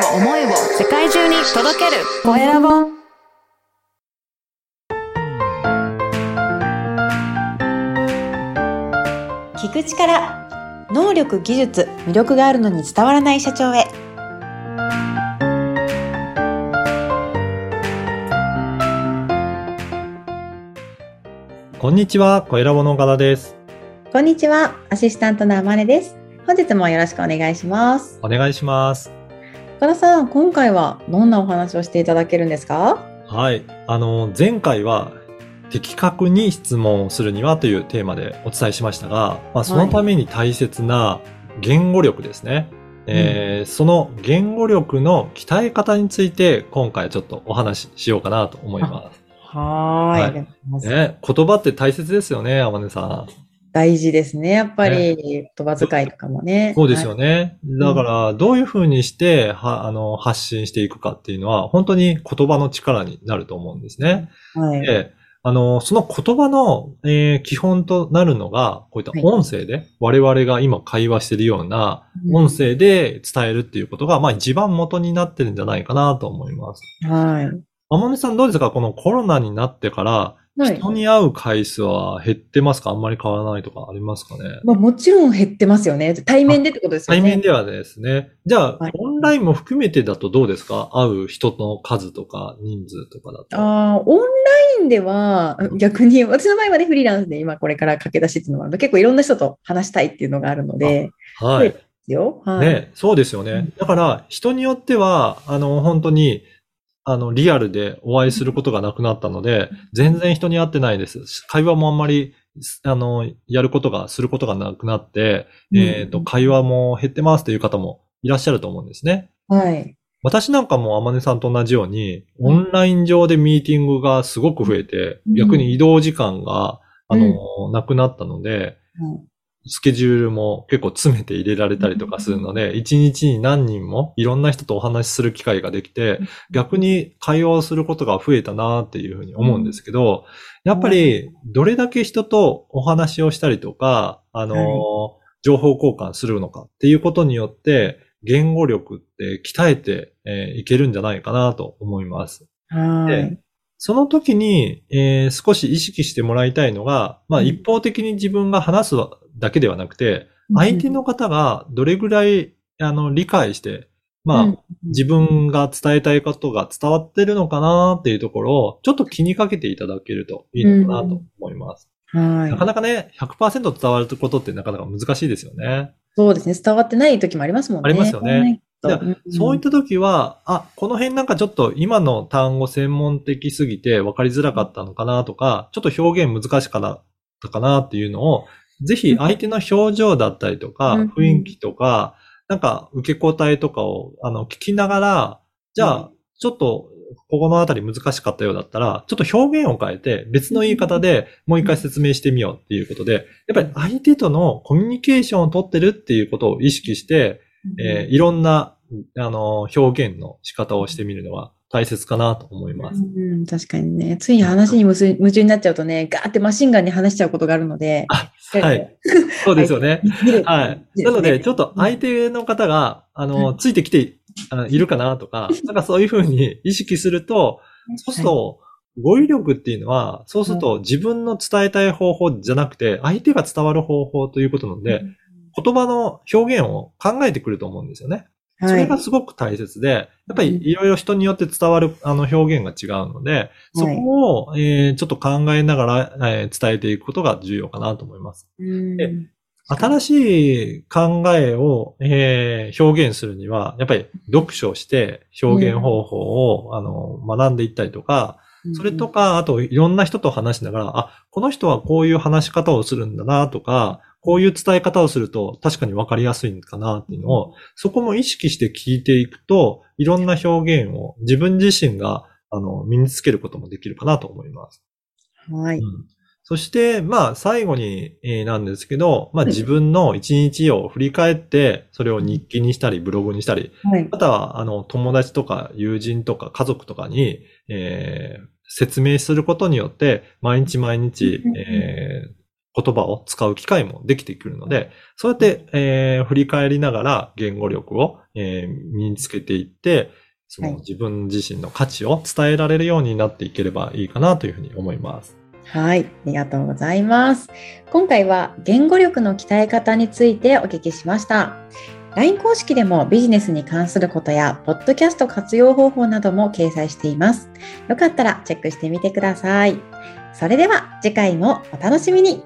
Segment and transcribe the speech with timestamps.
[0.00, 0.48] を思いを
[0.78, 2.02] 世界中に届ける。
[2.22, 2.68] コエラボ
[9.56, 13.84] 聞く力能力技術魅力があるのに伝わらない社長へ。
[21.78, 23.56] こんにちは、小ラボの岡田です。
[24.12, 26.16] こんにちはアシスタントのあまねです。
[26.46, 28.18] 本日もよろしくお願いします。
[28.22, 29.19] お願いします。
[29.80, 32.98] 岡田さん今回はどんなお話をしていただけるんですか？
[33.26, 33.64] はい。
[33.86, 35.10] あの、前回は、
[35.70, 41.20] 的確に質問をするにはというテーマでお伝えしましたが、まあ、そのために大切な
[41.62, 42.68] 言語力ですね。
[43.06, 49.22] えーその言語力の鍛え方について今回ちょっとお話ししようかなと思います。
[49.40, 53.26] ははいね、言葉って大切ですよね、天音さん。
[53.72, 54.50] 大事ですね。
[54.50, 56.72] やっぱり言葉遣いとかもね。
[56.74, 57.58] そうですよね。
[57.78, 64.28] だから、どういうふうにして、は、あの、発信していくかっていうのは、本当に言葉の力になると思うんですね。
[64.54, 65.12] はい、
[65.42, 76.82] あの、その言葉の、えー基本となるのが、こういった音声で、我々が今会話しているような音声で伝えるっていうことが、まあ一番元になってるんじゃないかなと思います。
[77.06, 77.46] はい。
[77.88, 78.70] 天音さんどうですか？
[78.70, 82.90] このコロナになってから、はい人に会う回数は減ってますか？
[82.90, 84.60] あんまり変わらないとかありますかね？
[84.64, 86.12] まあ、もちろん減ってますよね。
[86.14, 87.22] 対面でってことですよね。
[87.22, 88.32] 対面ではですね。
[88.46, 90.90] じゃあ、はいオンラインも含めてだとどうですか？
[90.92, 93.56] 会う人の数とか人数とかだと。
[93.56, 94.24] ああ、オンラ
[94.80, 101.74] インでは逆に、私の場合はね、フリーランスで今これから駆け出しっていうのがあるので、結構いろんな人と話したいっていうのがあるので、はい。
[102.06, 102.42] よ。
[102.44, 102.66] はい。
[102.66, 103.72] ね、そうですよねうん。
[103.78, 106.42] だから、人によっては、あの、本当に、
[107.04, 111.46] あの、リアルでお会いすることがなくなったので、全然人に会ってないです。
[111.48, 112.34] 会話もあんまり、
[112.82, 119.30] あの、やることが、することがなくなって、えっと、会話も減ってますという方もいらっしゃると思うんですね。
[119.48, 119.96] はい。
[120.22, 125.34] 私なんかも天音さんと同じように、オンライン上でミーティングがすごく増えて、うん。
[125.34, 127.34] 逆に移動時間が、あの、
[127.68, 129.29] うなくなったので、うん
[129.66, 140.24] スケジュールも結構詰めて入れられたりとかするので、一日に何人もいろんな人とお話しする機会ができて、逆に会話をすることが増えたなっていうふうに思うんですけど、
[140.64, 152.46] やっぱりどれだけ人とお話をしたりとか、あの、は情報交換するのかっていうことによって、言語力って鍛えてえーいけるんじゃないかなと思います。
[152.68, 153.30] はい。
[153.30, 153.40] で。
[153.78, 157.46] その時に、えー少し意識してもらいたいのが、まあうん。
[157.46, 158.96] 一方的に自分が話す
[159.40, 163.88] だけではなくて、相手の方がどれぐらい、あの、理解して、
[164.24, 171.90] まあ、うん自分が伝えたいことが伝わってるのかなっていうところを、ちょっと気にかけていただけるといいのかなと思います。
[172.12, 175.94] はいなかなかね、100%伝わることってなかなか難しいですよね。
[176.16, 176.54] そうですね。
[176.60, 177.90] 伝わってない時もありますもんね。
[177.90, 178.60] ありますよねはい。
[178.82, 179.00] じゃあ
[179.30, 187.04] そういった時は、あ、この辺なんかちょっと今の単語専門的すぎて分かりづらかったのかなとか、ちょっと表現難しかっ
[187.42, 188.46] たかなっていうのを、
[188.82, 192.14] ぜひ相手の表情だったりとか、うん雰囲気とか、
[192.48, 195.40] なんか受け答えとかをあの聞きながら、
[195.74, 196.88] じゃうあ、ちょっと、
[197.28, 203.22] ここのあたり難しかったようだったら、ちょっと表現を変えて別の言い方でもう一回説明してみようっていうことで、やっ
[203.54, 207.40] ぱり相手とのコミュニケーションを取ってるっていうことを意識して、
[207.78, 208.76] えーいろんな、
[209.18, 213.00] あの、表現の仕方をしてみるのは大切かなと思います。
[213.00, 214.16] うん、確かにね。
[214.16, 218.06] つい話に夢中になっちゃうとね、ガーってマシンガンに話しちゃうことがあるので。
[218.08, 218.98] あ、はい。
[219.44, 220.02] そうですよね。
[220.44, 221.02] はい。
[221.02, 224.18] なので、ちょっと相手の方が、あの、ついてきて
[224.50, 227.60] あいるかなとか、 なんかそういうふうに意識すると、
[227.96, 228.58] そうすると、
[229.00, 235.02] 語彙力っていうのは、そうすると自分の伝えたい方法じゃなくて、相手が伝わる方法ということなので、
[235.62, 238.26] 言葉の表現を考えてくると思うんですよね。
[238.68, 240.00] それがすごく大切で、や
[240.32, 245.86] っぱりいろいろ人によって伝わるあの表現が違うので、そこを、えーちょっと考えなが
[246.18, 248.48] ら、えー伝えていくことが重要かなと思います。
[248.58, 248.96] うん。
[248.96, 249.12] で
[249.72, 250.10] 新し
[250.80, 258.38] い考えを、えー表現するには、やっぱり読書して表現方法を、あの学んでいったりとか、
[258.74, 274.82] それと、か、あといろんな人と話しながら、あ、この人はこういう話し方をするんだなとか、こういう伝え方をすると確かにわかりやすいんかなっていうのを、そこも意識して聞いていくと、いろんな表現を自分自身が、あの、身につけることもできるかなと思います。
[275.50, 275.78] はい。
[275.78, 276.06] うん
[276.42, 284.08] そして、まあ、最後に、えーなんですけど、まあ、はい自分の一日を振り返って、それを日記にしたり、ブログにしたり、はい。
[284.10, 292.39] または、あの、友達とか友人とか家族とかに、えー説明することによって、毎日毎日うん、えー
[292.74, 300.10] 言葉を使う機会もできてくるので、そうやって、えー振り返りながら言語力を、えー身につけていって、
[300.48, 305.36] そはいの自分自身の価値を伝えられるようになっていければいいかなというふうに思います。
[305.64, 307.48] はい、ありがとうございます。
[307.90, 311.56] 今回は言語力の鍛え方についてお聞きしました。
[312.16, 317.48] LINE 公式でもビジネスに関することや、ポッドキャスト活用方法なども掲載しています。
[317.86, 319.78] よかったらチェックしてみてください。
[320.32, 322.42] それでは次回もお楽しみに。